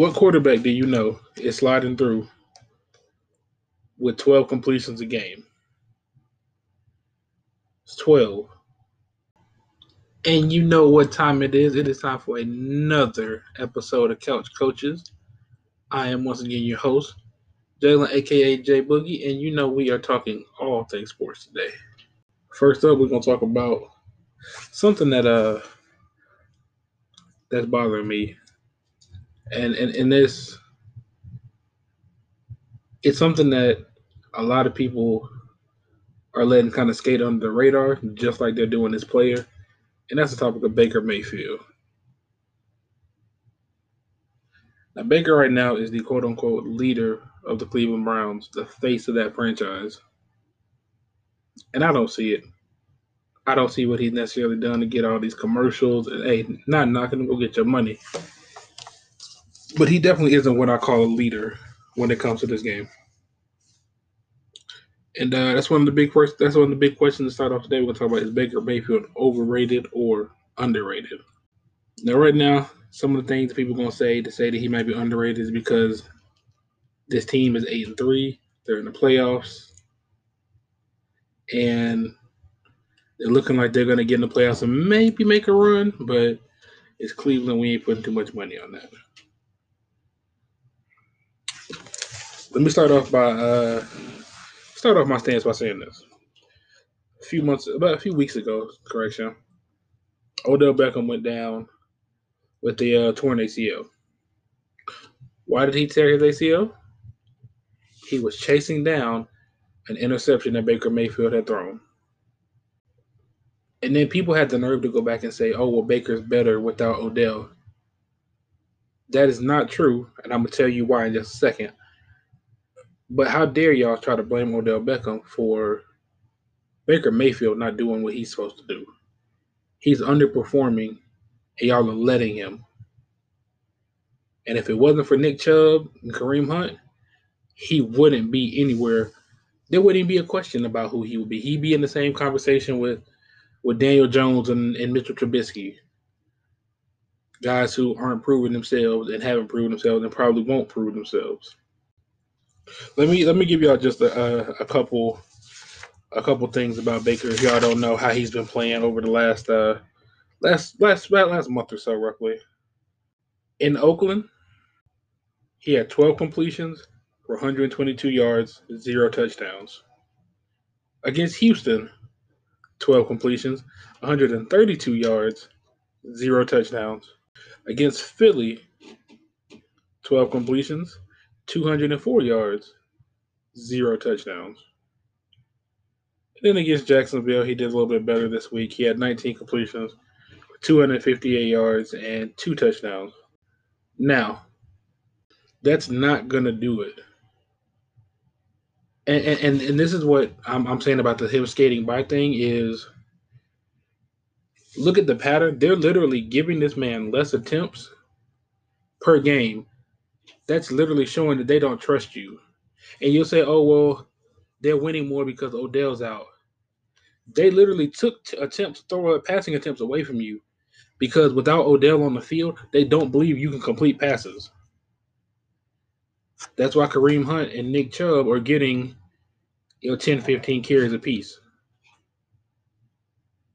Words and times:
What 0.00 0.14
quarterback 0.14 0.62
do 0.62 0.70
you 0.70 0.86
know 0.86 1.20
is 1.36 1.58
sliding 1.58 1.94
through 1.94 2.26
with 3.98 4.16
12 4.16 4.48
completions 4.48 5.02
a 5.02 5.04
game? 5.04 5.44
It's 7.84 7.96
12. 7.96 8.48
And 10.24 10.50
you 10.50 10.64
know 10.64 10.88
what 10.88 11.12
time 11.12 11.42
it 11.42 11.54
is. 11.54 11.74
It 11.74 11.86
is 11.86 12.00
time 12.00 12.18
for 12.18 12.38
another 12.38 13.42
episode 13.58 14.10
of 14.10 14.20
Couch 14.20 14.48
Coaches. 14.58 15.12
I 15.90 16.08
am 16.08 16.24
once 16.24 16.40
again 16.40 16.62
your 16.62 16.78
host, 16.78 17.16
Jalen, 17.82 18.10
aka 18.10 18.56
J 18.56 18.80
Boogie, 18.82 19.30
and 19.30 19.38
you 19.38 19.54
know 19.54 19.68
we 19.68 19.90
are 19.90 19.98
talking 19.98 20.42
all 20.58 20.84
things 20.84 21.10
sports 21.10 21.44
today. 21.44 21.74
First 22.54 22.86
up, 22.86 22.96
we're 22.98 23.08
gonna 23.08 23.20
talk 23.20 23.42
about 23.42 23.82
something 24.72 25.10
that 25.10 25.26
uh 25.26 25.60
that's 27.50 27.66
bothering 27.66 28.08
me 28.08 28.38
and 29.52 29.74
and, 29.74 29.94
and 29.94 30.12
this 30.12 30.58
it's 33.02 33.18
something 33.18 33.50
that 33.50 33.86
a 34.34 34.42
lot 34.42 34.66
of 34.66 34.74
people 34.74 35.28
are 36.34 36.44
letting 36.44 36.70
kind 36.70 36.90
of 36.90 36.96
skate 36.96 37.22
under 37.22 37.46
the 37.46 37.52
radar, 37.52 37.96
just 38.14 38.40
like 38.40 38.54
they're 38.54 38.66
doing 38.66 38.92
this 38.92 39.04
player. 39.04 39.46
And 40.10 40.18
that's 40.18 40.32
the 40.32 40.36
topic 40.36 40.62
of 40.62 40.74
Baker 40.74 41.00
Mayfield. 41.00 41.60
Now, 44.94 45.04
Baker 45.04 45.36
right 45.36 45.50
now 45.50 45.76
is 45.76 45.90
the 45.90 46.00
quote 46.00 46.24
unquote 46.24 46.64
leader 46.64 47.22
of 47.46 47.58
the 47.58 47.66
Cleveland 47.66 48.04
Browns, 48.04 48.50
the 48.52 48.66
face 48.66 49.08
of 49.08 49.14
that 49.14 49.34
franchise. 49.34 50.00
And 51.74 51.84
I 51.84 51.92
don't 51.92 52.10
see 52.10 52.32
it. 52.32 52.44
I 53.46 53.54
don't 53.54 53.72
see 53.72 53.86
what 53.86 53.98
he's 53.98 54.12
necessarily 54.12 54.56
done 54.56 54.80
to 54.80 54.86
get 54.86 55.04
all 55.04 55.18
these 55.18 55.34
commercials. 55.34 56.06
And 56.08 56.24
hey, 56.24 56.46
not 56.66 56.88
knocking 56.88 57.20
him, 57.20 57.26
go 57.26 57.36
get 57.36 57.56
your 57.56 57.64
money 57.64 57.98
but 59.76 59.88
he 59.88 59.98
definitely 59.98 60.34
isn't 60.34 60.56
what 60.56 60.70
I 60.70 60.76
call 60.76 61.02
a 61.02 61.06
leader 61.06 61.58
when 61.96 62.10
it 62.10 62.20
comes 62.20 62.40
to 62.40 62.46
this 62.46 62.62
game. 62.62 62.88
And 65.18 65.34
uh, 65.34 65.54
that's 65.54 65.70
one 65.70 65.80
of 65.80 65.86
the 65.86 65.92
big 65.92 66.12
first. 66.12 66.36
That's 66.38 66.54
one 66.54 66.64
of 66.64 66.70
the 66.70 66.76
big 66.76 66.96
questions 66.96 67.30
to 67.30 67.34
start 67.34 67.52
off 67.52 67.64
today. 67.64 67.80
We're 67.80 67.92
gonna 67.92 67.98
talk 67.98 68.08
about 68.08 68.22
is 68.22 68.30
Baker 68.30 68.60
Mayfield 68.60 69.04
overrated 69.16 69.86
or 69.92 70.32
underrated? 70.58 71.20
Now, 72.02 72.14
right 72.14 72.34
now, 72.34 72.70
some 72.90 73.16
of 73.16 73.22
the 73.22 73.28
things 73.28 73.52
people 73.52 73.74
gonna 73.74 73.90
say 73.90 74.22
to 74.22 74.30
say 74.30 74.50
that 74.50 74.60
he 74.60 74.68
might 74.68 74.86
be 74.86 74.94
underrated 74.94 75.38
is 75.38 75.50
because 75.50 76.08
this 77.08 77.24
team 77.24 77.56
is 77.56 77.66
eight 77.68 77.88
and 77.88 77.96
three. 77.96 78.40
They're 78.64 78.78
in 78.78 78.84
the 78.84 78.92
playoffs, 78.92 79.72
and 81.52 82.14
they're 83.18 83.32
looking 83.32 83.56
like 83.56 83.72
they're 83.72 83.84
gonna 83.84 84.04
get 84.04 84.16
in 84.16 84.20
the 84.20 84.28
playoffs 84.28 84.62
and 84.62 84.88
maybe 84.88 85.24
make 85.24 85.48
a 85.48 85.52
run. 85.52 85.92
But 86.00 86.38
it's 87.00 87.12
Cleveland. 87.12 87.58
We 87.58 87.72
ain't 87.72 87.84
putting 87.84 88.02
too 88.02 88.12
much 88.12 88.32
money 88.32 88.58
on 88.58 88.70
that. 88.72 88.90
Let 92.52 92.62
me 92.62 92.70
start 92.70 92.90
off 92.90 93.10
by 93.10 93.30
uh, 93.30 93.84
start 94.74 94.96
off 94.96 95.06
my 95.06 95.18
stance 95.18 95.44
by 95.44 95.52
saying 95.52 95.78
this. 95.78 96.04
A 97.22 97.24
few 97.24 97.42
months, 97.42 97.68
about 97.68 97.94
a 97.94 98.00
few 98.00 98.12
weeks 98.12 98.36
ago, 98.36 98.68
correction. 98.84 99.36
Odell 100.46 100.74
Beckham 100.74 101.06
went 101.06 101.22
down 101.22 101.68
with 102.62 102.78
the 102.78 102.96
uh, 102.96 103.12
torn 103.12 103.38
ACL. 103.38 103.86
Why 105.44 105.66
did 105.66 105.74
he 105.74 105.86
tear 105.86 106.10
his 106.10 106.22
ACL? 106.22 106.72
He 108.08 108.18
was 108.18 108.36
chasing 108.36 108.82
down 108.82 109.28
an 109.88 109.96
interception 109.96 110.54
that 110.54 110.64
Baker 110.64 110.90
Mayfield 110.90 111.32
had 111.32 111.46
thrown. 111.46 111.80
And 113.82 113.94
then 113.94 114.08
people 114.08 114.34
had 114.34 114.50
the 114.50 114.58
nerve 114.58 114.82
to 114.82 114.92
go 114.92 115.00
back 115.00 115.22
and 115.24 115.32
say, 115.32 115.52
oh, 115.52 115.68
well, 115.68 115.82
Baker's 115.82 116.20
better 116.20 116.60
without 116.60 117.00
Odell. 117.00 117.50
That 119.10 119.28
is 119.28 119.40
not 119.40 119.70
true. 119.70 120.10
And 120.22 120.32
I'm 120.32 120.40
going 120.40 120.50
to 120.50 120.56
tell 120.56 120.68
you 120.68 120.84
why 120.84 121.06
in 121.06 121.14
just 121.14 121.34
a 121.34 121.38
second. 121.38 121.72
But 123.10 123.28
how 123.28 123.44
dare 123.44 123.72
y'all 123.72 123.96
try 123.96 124.14
to 124.14 124.22
blame 124.22 124.54
Odell 124.54 124.80
Beckham 124.80 125.24
for 125.24 125.82
Baker 126.86 127.10
Mayfield 127.10 127.58
not 127.58 127.76
doing 127.76 128.02
what 128.02 128.14
he's 128.14 128.30
supposed 128.30 128.58
to 128.58 128.66
do? 128.66 128.86
He's 129.78 130.00
underperforming, 130.00 130.98
and 131.58 131.68
y'all 131.68 131.90
are 131.90 131.94
letting 131.94 132.36
him. 132.36 132.64
And 134.46 134.56
if 134.56 134.70
it 134.70 134.78
wasn't 134.78 135.06
for 135.06 135.16
Nick 135.16 135.40
Chubb 135.40 135.88
and 136.02 136.12
Kareem 136.12 136.46
Hunt, 136.46 136.78
he 137.54 137.80
wouldn't 137.80 138.30
be 138.30 138.60
anywhere. 138.60 139.10
There 139.70 139.80
wouldn't 139.80 140.08
be 140.08 140.18
a 140.18 140.24
question 140.24 140.64
about 140.64 140.90
who 140.90 141.02
he 141.02 141.16
would 141.18 141.28
be. 141.28 141.40
He'd 141.40 141.62
be 141.62 141.74
in 141.74 141.80
the 141.80 141.88
same 141.88 142.14
conversation 142.14 142.78
with 142.78 143.00
with 143.62 143.78
Daniel 143.78 144.06
Jones 144.06 144.48
and, 144.48 144.74
and 144.76 144.92
Mitchell 144.92 145.14
Trubisky. 145.14 145.76
Guys 147.42 147.74
who 147.74 147.94
aren't 147.96 148.22
proving 148.22 148.52
themselves 148.52 149.10
and 149.10 149.22
haven't 149.22 149.48
proven 149.48 149.70
themselves 149.70 150.02
and 150.02 150.12
probably 150.12 150.42
won't 150.42 150.68
prove 150.68 150.94
themselves. 150.94 151.56
Let 152.96 153.08
me 153.08 153.24
let 153.24 153.36
me 153.36 153.44
give 153.44 153.62
y'all 153.62 153.76
just 153.76 154.00
a, 154.00 154.60
a, 154.60 154.64
couple 154.64 155.20
a 156.12 156.22
couple 156.22 156.46
things 156.48 156.78
about 156.78 157.04
Baker. 157.04 157.28
If 157.28 157.42
y'all 157.42 157.60
don't 157.60 157.80
know 157.80 157.96
how 157.96 158.10
he's 158.10 158.30
been 158.30 158.46
playing 158.46 158.82
over 158.82 159.00
the 159.00 159.10
last 159.10 159.48
uh 159.48 159.78
last 160.40 160.80
last 160.80 161.10
last 161.10 161.48
month 161.50 161.72
or 161.72 161.78
so, 161.78 161.94
roughly. 161.94 162.36
In 163.60 163.76
Oakland, 163.76 164.24
he 165.58 165.74
had 165.74 165.90
12 165.90 166.16
completions 166.16 166.86
for 167.26 167.36
122 167.36 168.08
yards, 168.10 168.62
zero 168.78 169.10
touchdowns. 169.10 169.82
Against 171.04 171.36
Houston, 171.36 171.90
12 172.78 173.06
completions, 173.06 173.62
132 174.00 174.94
yards, 174.94 175.48
zero 176.14 176.44
touchdowns. 176.44 177.06
Against 177.68 178.02
Philly, 178.02 178.64
12 180.02 180.30
completions, 180.30 180.98
204 181.50 182.22
yards, 182.22 182.74
zero 183.58 183.96
touchdowns. 183.96 184.58
And 186.36 186.48
then 186.48 186.62
against 186.62 186.86
Jacksonville, 186.86 187.42
he 187.42 187.56
did 187.56 187.64
a 187.64 187.74
little 187.74 187.86
bit 187.86 188.06
better 188.06 188.28
this 188.28 188.52
week. 188.52 188.72
He 188.72 188.84
had 188.84 189.00
19 189.00 189.34
completions, 189.34 189.92
258 190.60 191.48
yards, 191.48 191.92
and 191.92 192.34
two 192.36 192.54
touchdowns. 192.54 193.12
Now, 193.98 194.46
that's 195.62 195.90
not 195.90 196.28
going 196.28 196.44
to 196.44 196.52
do 196.52 196.82
it. 196.82 197.00
And, 199.08 199.24
and, 199.24 199.60
and 199.60 199.78
this 199.78 199.92
is 199.92 200.04
what 200.04 200.32
I'm, 200.46 200.68
I'm 200.68 200.80
saying 200.80 201.00
about 201.00 201.18
the 201.18 201.26
him 201.26 201.46
skating 201.46 201.84
by 201.84 202.04
thing 202.04 202.34
is 202.34 202.86
look 204.78 204.98
at 204.98 205.08
the 205.08 205.16
pattern. 205.16 205.58
They're 205.58 205.74
literally 205.74 206.20
giving 206.20 206.60
this 206.60 206.76
man 206.76 207.10
less 207.10 207.34
attempts 207.34 207.90
per 209.00 209.18
game 209.18 209.66
that's 210.46 210.70
literally 210.70 211.06
showing 211.06 211.38
that 211.38 211.46
they 211.46 211.58
don't 211.58 211.80
trust 211.80 212.16
you. 212.16 212.38
And 213.02 213.12
you'll 213.12 213.24
say, 213.24 213.42
oh, 213.42 213.62
well, 213.62 214.08
they're 214.60 214.76
winning 214.76 215.08
more 215.08 215.24
because 215.24 215.54
Odell's 215.54 216.02
out. 216.02 216.26
They 217.32 217.50
literally 217.50 217.88
took 217.88 218.24
t- 218.24 218.36
attempts, 218.38 218.80
throw 218.88 219.12
a 219.12 219.20
passing 219.20 219.54
attempts 219.54 219.80
away 219.80 220.04
from 220.04 220.16
you 220.16 220.40
because 220.98 221.32
without 221.32 221.66
Odell 221.66 222.02
on 222.02 222.14
the 222.14 222.20
field, 222.20 222.58
they 222.72 222.84
don't 222.84 223.12
believe 223.12 223.38
you 223.38 223.50
can 223.50 223.60
complete 223.60 223.98
passes. 223.98 224.50
That's 226.56 226.74
why 226.74 226.86
Kareem 226.86 227.24
Hunt 227.24 227.52
and 227.52 227.70
Nick 227.70 227.92
Chubb 227.92 228.28
are 228.28 228.40
getting 228.40 228.94
you 229.80 229.90
know 229.90 229.96
10, 229.96 230.20
15 230.20 230.62
carries 230.62 230.92
apiece. 230.92 231.40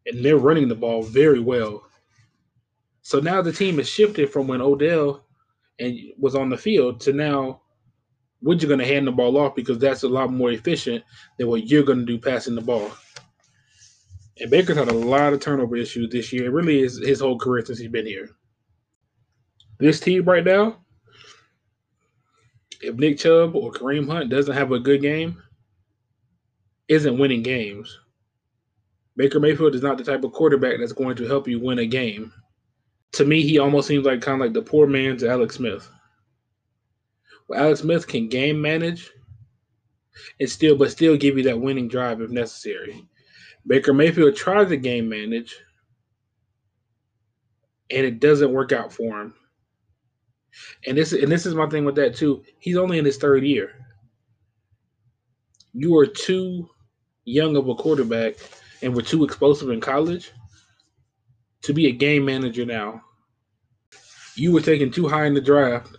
And 0.08 0.24
they're 0.24 0.38
running 0.38 0.68
the 0.68 0.76
ball 0.76 1.04
very 1.04 1.40
well. 1.40 1.84
So 3.02 3.20
now 3.20 3.42
the 3.42 3.52
team 3.52 3.78
has 3.78 3.90
shifted 3.90 4.32
from 4.32 4.48
when 4.48 4.62
Odell 4.62 5.25
and 5.80 5.98
was 6.18 6.36
on 6.36 6.50
the 6.50 6.58
field 6.58 7.02
to 7.02 7.14
now 7.14 7.62
what 8.42 8.62
you're 8.62 8.68
going 8.70 8.80
to 8.80 8.86
hand 8.86 9.08
the 9.08 9.12
ball 9.12 9.38
off 9.38 9.56
because 9.56 9.80
that's 9.80 10.04
a 10.04 10.08
lot 10.08 10.32
more 10.32 10.52
efficient 10.52 11.04
than 11.38 11.48
what 11.48 11.68
you're 11.68 11.84
going 11.84 12.00
to 12.00 12.06
do 12.06 12.18
passing 12.18 12.56
the 12.56 12.62
ball. 12.62 12.92
And 14.40 14.52
Baker's 14.52 14.78
had 14.78 14.90
a 14.90 14.94
lot 14.94 15.34
of 15.34 15.40
turnover 15.40 15.76
issues 15.76 16.12
this 16.12 16.32
year. 16.34 16.46
It 16.46 16.52
really 16.52 16.82
is 16.82 17.00
his 17.00 17.22
whole 17.22 17.40
career 17.40 17.66
since 17.66 17.80
he's 17.80 17.90
been 17.90 18.06
here. 18.06 18.30
This 19.80 20.00
team 20.00 20.26
right 20.26 20.44
now, 20.44 20.78
if 22.82 22.96
Nick 22.96 23.18
Chubb 23.18 23.56
or 23.56 23.72
Kareem 23.72 24.10
Hunt 24.10 24.30
doesn't 24.30 24.54
have 24.54 24.72
a 24.72 24.80
good 24.80 25.02
game, 25.02 25.42
isn't 26.88 27.18
winning 27.18 27.42
games. 27.42 27.98
Baker 29.18 29.40
Mayfield 29.40 29.76
is 29.76 29.82
not 29.82 29.98
the 29.98 30.04
type 30.04 30.24
of 30.24 30.34
quarterback 30.34 30.76
that's 30.80 30.92
going 30.92 31.16
to 31.16 31.26
help 31.26 31.48
you 31.48 31.60
win 31.60 31.80
a 31.80 31.86
game 31.86 32.32
to 33.14 33.26
me, 33.26 33.42
he 33.42 33.60
almost 33.60 33.88
seems 33.88 34.06
like 34.06 34.22
kind 34.22 34.42
of 34.42 34.46
like 34.46 34.54
the 34.54 34.62
poor 34.62 34.88
man's 34.88 35.24
Alex 35.24 35.56
Smith. 35.56 35.90
Well, 37.48 37.60
Alex 37.60 37.82
Smith 37.82 38.08
can 38.08 38.28
game 38.28 38.62
manage 38.62 39.12
and 40.40 40.50
still, 40.50 40.76
but 40.76 40.92
still 40.92 41.18
give 41.18 41.38
you 41.38 41.44
that 41.44 41.60
winning 41.60 41.88
drive 41.88 42.22
if 42.22 42.30
necessary. 42.30 43.06
Baker 43.68 43.94
Mayfield 43.94 44.36
tries 44.36 44.70
to 44.70 44.78
game 44.78 45.10
manage, 45.10 45.56
and 47.90 48.06
it 48.06 48.20
doesn't 48.20 48.54
work 48.54 48.72
out 48.72 48.92
for 48.92 49.22
him. 49.22 49.34
And 50.88 50.98
this, 50.98 51.12
and 51.12 51.32
this 51.32 51.46
is 51.46 51.56
my 51.56 51.68
thing 51.68 51.86
with 51.86 51.96
that 51.96 52.16
too. 52.16 52.44
He's 52.60 52.78
only 52.78 52.98
in 52.98 53.06
his 53.06 53.18
third 53.18 53.44
year. 53.44 53.72
You 55.74 55.98
are 55.98 56.06
too 56.06 56.70
young 57.26 57.58
of 57.58 57.68
a 57.68 57.76
quarterback, 57.76 58.36
and 58.82 58.96
were 58.96 59.02
too 59.02 59.24
explosive 59.24 59.70
in 59.70 59.82
college 59.82 60.32
to 61.66 61.74
be 61.74 61.88
a 61.88 61.92
game 61.92 62.26
manager 62.26 62.66
now. 62.66 63.02
You 64.36 64.52
were 64.52 64.62
taken 64.62 64.92
too 64.92 65.08
high 65.08 65.26
in 65.26 65.34
the 65.34 65.42
draft 65.42 65.96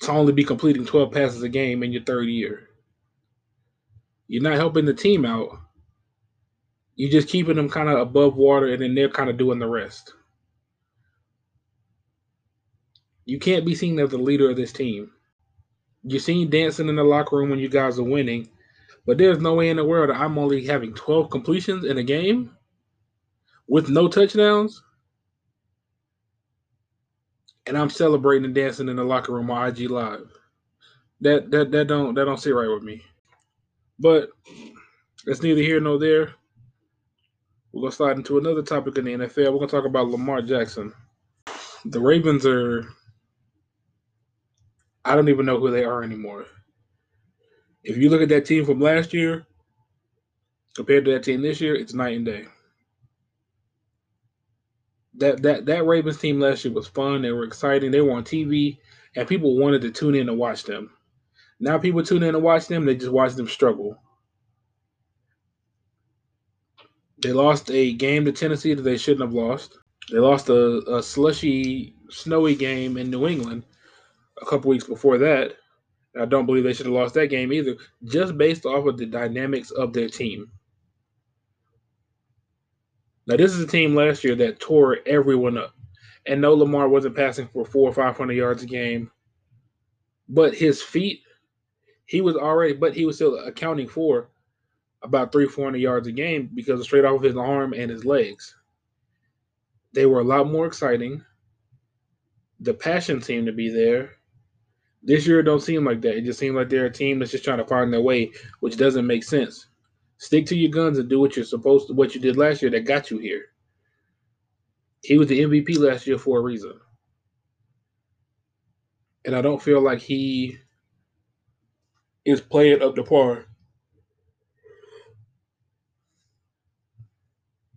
to 0.00 0.10
only 0.10 0.32
be 0.32 0.44
completing 0.44 0.84
12 0.84 1.10
passes 1.10 1.42
a 1.42 1.48
game 1.48 1.82
in 1.82 1.92
your 1.92 2.02
third 2.02 2.28
year. 2.28 2.68
You're 4.28 4.42
not 4.42 4.56
helping 4.56 4.84
the 4.84 4.92
team 4.92 5.24
out. 5.24 5.48
You're 6.96 7.10
just 7.10 7.28
keeping 7.28 7.56
them 7.56 7.70
kind 7.70 7.88
of 7.88 7.98
above 7.98 8.36
water, 8.36 8.66
and 8.66 8.82
then 8.82 8.94
they're 8.94 9.08
kind 9.08 9.30
of 9.30 9.38
doing 9.38 9.58
the 9.58 9.68
rest. 9.68 10.12
You 13.24 13.38
can't 13.38 13.64
be 13.66 13.74
seen 13.74 13.98
as 14.00 14.10
the 14.10 14.18
leader 14.18 14.50
of 14.50 14.56
this 14.56 14.72
team. 14.72 15.10
You're 16.02 16.20
seen 16.20 16.50
dancing 16.50 16.88
in 16.88 16.96
the 16.96 17.04
locker 17.04 17.36
room 17.36 17.50
when 17.50 17.58
you 17.58 17.68
guys 17.68 17.98
are 17.98 18.04
winning, 18.04 18.48
but 19.06 19.18
there's 19.18 19.38
no 19.38 19.54
way 19.54 19.70
in 19.70 19.76
the 19.76 19.84
world 19.84 20.10
I'm 20.10 20.38
only 20.38 20.64
having 20.64 20.94
12 20.94 21.30
completions 21.30 21.84
in 21.84 21.98
a 21.98 22.02
game 22.02 22.55
with 23.68 23.88
no 23.88 24.08
touchdowns. 24.08 24.82
And 27.66 27.76
I'm 27.76 27.90
celebrating 27.90 28.44
and 28.44 28.54
dancing 28.54 28.88
in 28.88 28.96
the 28.96 29.04
locker 29.04 29.32
room 29.32 29.50
on 29.50 29.68
IG 29.68 29.90
Live. 29.90 30.30
That 31.20 31.50
that 31.50 31.72
that 31.72 31.88
don't 31.88 32.14
that 32.14 32.24
don't 32.24 32.38
sit 32.38 32.54
right 32.54 32.72
with 32.72 32.82
me. 32.82 33.02
But 33.98 34.28
it's 35.26 35.42
neither 35.42 35.62
here 35.62 35.80
nor 35.80 35.98
there. 35.98 36.34
We're 37.72 37.82
gonna 37.82 37.92
slide 37.92 38.16
into 38.16 38.38
another 38.38 38.62
topic 38.62 38.98
in 38.98 39.04
the 39.04 39.14
NFL. 39.14 39.52
We're 39.52 39.58
gonna 39.58 39.68
talk 39.68 39.84
about 39.84 40.08
Lamar 40.08 40.42
Jackson. 40.42 40.92
The 41.86 42.00
Ravens 42.00 42.46
are 42.46 42.86
I 45.04 45.14
don't 45.14 45.28
even 45.28 45.46
know 45.46 45.58
who 45.58 45.70
they 45.70 45.84
are 45.84 46.02
anymore. 46.02 46.46
If 47.84 47.96
you 47.96 48.10
look 48.10 48.22
at 48.22 48.28
that 48.30 48.44
team 48.44 48.64
from 48.64 48.80
last 48.80 49.14
year 49.14 49.46
compared 50.74 51.04
to 51.04 51.12
that 51.12 51.22
team 51.22 51.42
this 51.42 51.60
year, 51.60 51.74
it's 51.76 51.94
night 51.94 52.16
and 52.16 52.26
day. 52.26 52.46
That 55.18 55.42
that 55.42 55.66
that 55.66 55.86
Ravens 55.86 56.18
team 56.18 56.40
last 56.40 56.64
year 56.64 56.74
was 56.74 56.88
fun. 56.88 57.22
They 57.22 57.32
were 57.32 57.44
exciting. 57.44 57.90
They 57.90 58.00
were 58.00 58.12
on 58.12 58.24
TV, 58.24 58.78
and 59.14 59.28
people 59.28 59.58
wanted 59.58 59.82
to 59.82 59.90
tune 59.90 60.14
in 60.14 60.26
to 60.26 60.34
watch 60.34 60.64
them. 60.64 60.90
Now 61.58 61.78
people 61.78 62.02
tune 62.02 62.22
in 62.22 62.34
to 62.34 62.38
watch 62.38 62.66
them. 62.66 62.84
They 62.84 62.96
just 62.96 63.12
watch 63.12 63.34
them 63.34 63.48
struggle. 63.48 63.98
They 67.22 67.32
lost 67.32 67.70
a 67.70 67.92
game 67.94 68.26
to 68.26 68.32
Tennessee 68.32 68.74
that 68.74 68.82
they 68.82 68.98
shouldn't 68.98 69.22
have 69.22 69.32
lost. 69.32 69.78
They 70.12 70.18
lost 70.18 70.50
a, 70.50 70.82
a 70.96 71.02
slushy, 71.02 71.94
snowy 72.10 72.54
game 72.54 72.96
in 72.98 73.10
New 73.10 73.26
England 73.26 73.64
a 74.40 74.44
couple 74.44 74.70
weeks 74.70 74.84
before 74.84 75.18
that. 75.18 75.54
I 76.18 76.26
don't 76.26 76.46
believe 76.46 76.64
they 76.64 76.72
should 76.72 76.86
have 76.86 76.94
lost 76.94 77.14
that 77.14 77.28
game 77.28 77.52
either, 77.52 77.76
just 78.04 78.36
based 78.38 78.64
off 78.64 78.86
of 78.86 78.96
the 78.96 79.06
dynamics 79.06 79.70
of 79.70 79.92
their 79.92 80.08
team. 80.08 80.50
Now, 83.26 83.36
this 83.36 83.52
is 83.54 83.60
a 83.60 83.66
team 83.66 83.94
last 83.94 84.22
year 84.22 84.36
that 84.36 84.60
tore 84.60 84.98
everyone 85.06 85.58
up. 85.58 85.74
And 86.26 86.40
no, 86.40 86.54
Lamar 86.54 86.88
wasn't 86.88 87.16
passing 87.16 87.48
for 87.48 87.64
four 87.64 87.88
or 87.88 87.92
500 87.92 88.32
yards 88.32 88.62
a 88.62 88.66
game. 88.66 89.10
But 90.28 90.54
his 90.54 90.82
feet, 90.82 91.22
he 92.04 92.20
was 92.20 92.36
already, 92.36 92.74
but 92.74 92.94
he 92.94 93.04
was 93.04 93.16
still 93.16 93.36
accounting 93.38 93.88
for 93.88 94.28
about 95.02 95.32
three, 95.32 95.46
400 95.46 95.78
yards 95.78 96.08
a 96.08 96.12
game 96.12 96.50
because 96.54 96.82
straight 96.82 97.04
off 97.04 97.16
of 97.16 97.22
his 97.22 97.36
arm 97.36 97.72
and 97.74 97.90
his 97.90 98.04
legs. 98.04 98.56
They 99.92 100.06
were 100.06 100.20
a 100.20 100.24
lot 100.24 100.50
more 100.50 100.66
exciting. 100.66 101.24
The 102.60 102.74
passion 102.74 103.22
seemed 103.22 103.46
to 103.46 103.52
be 103.52 103.68
there. 103.68 104.12
This 105.02 105.26
year, 105.26 105.40
it 105.40 105.44
don't 105.44 105.62
seem 105.62 105.84
like 105.84 106.00
that. 106.02 106.16
It 106.16 106.24
just 106.24 106.38
seems 106.38 106.56
like 106.56 106.68
they're 106.68 106.86
a 106.86 106.92
team 106.92 107.18
that's 107.18 107.30
just 107.30 107.44
trying 107.44 107.58
to 107.58 107.66
find 107.66 107.92
their 107.92 108.00
way, 108.00 108.32
which 108.60 108.76
doesn't 108.76 109.06
make 109.06 109.22
sense. 109.22 109.66
Stick 110.18 110.46
to 110.46 110.56
your 110.56 110.70
guns 110.70 110.98
and 110.98 111.08
do 111.08 111.20
what 111.20 111.36
you're 111.36 111.44
supposed 111.44 111.88
to, 111.88 111.94
what 111.94 112.14
you 112.14 112.20
did 112.20 112.36
last 112.36 112.62
year 112.62 112.70
that 112.70 112.86
got 112.86 113.10
you 113.10 113.18
here. 113.18 113.46
He 115.02 115.18
was 115.18 115.28
the 115.28 115.40
MVP 115.40 115.78
last 115.78 116.06
year 116.06 116.18
for 116.18 116.38
a 116.38 116.42
reason. 116.42 116.80
And 119.24 119.36
I 119.36 119.42
don't 119.42 119.62
feel 119.62 119.80
like 119.80 120.00
he 120.00 120.58
is 122.24 122.40
playing 122.40 122.82
up 122.82 122.94
to 122.96 123.02
par. 123.02 123.46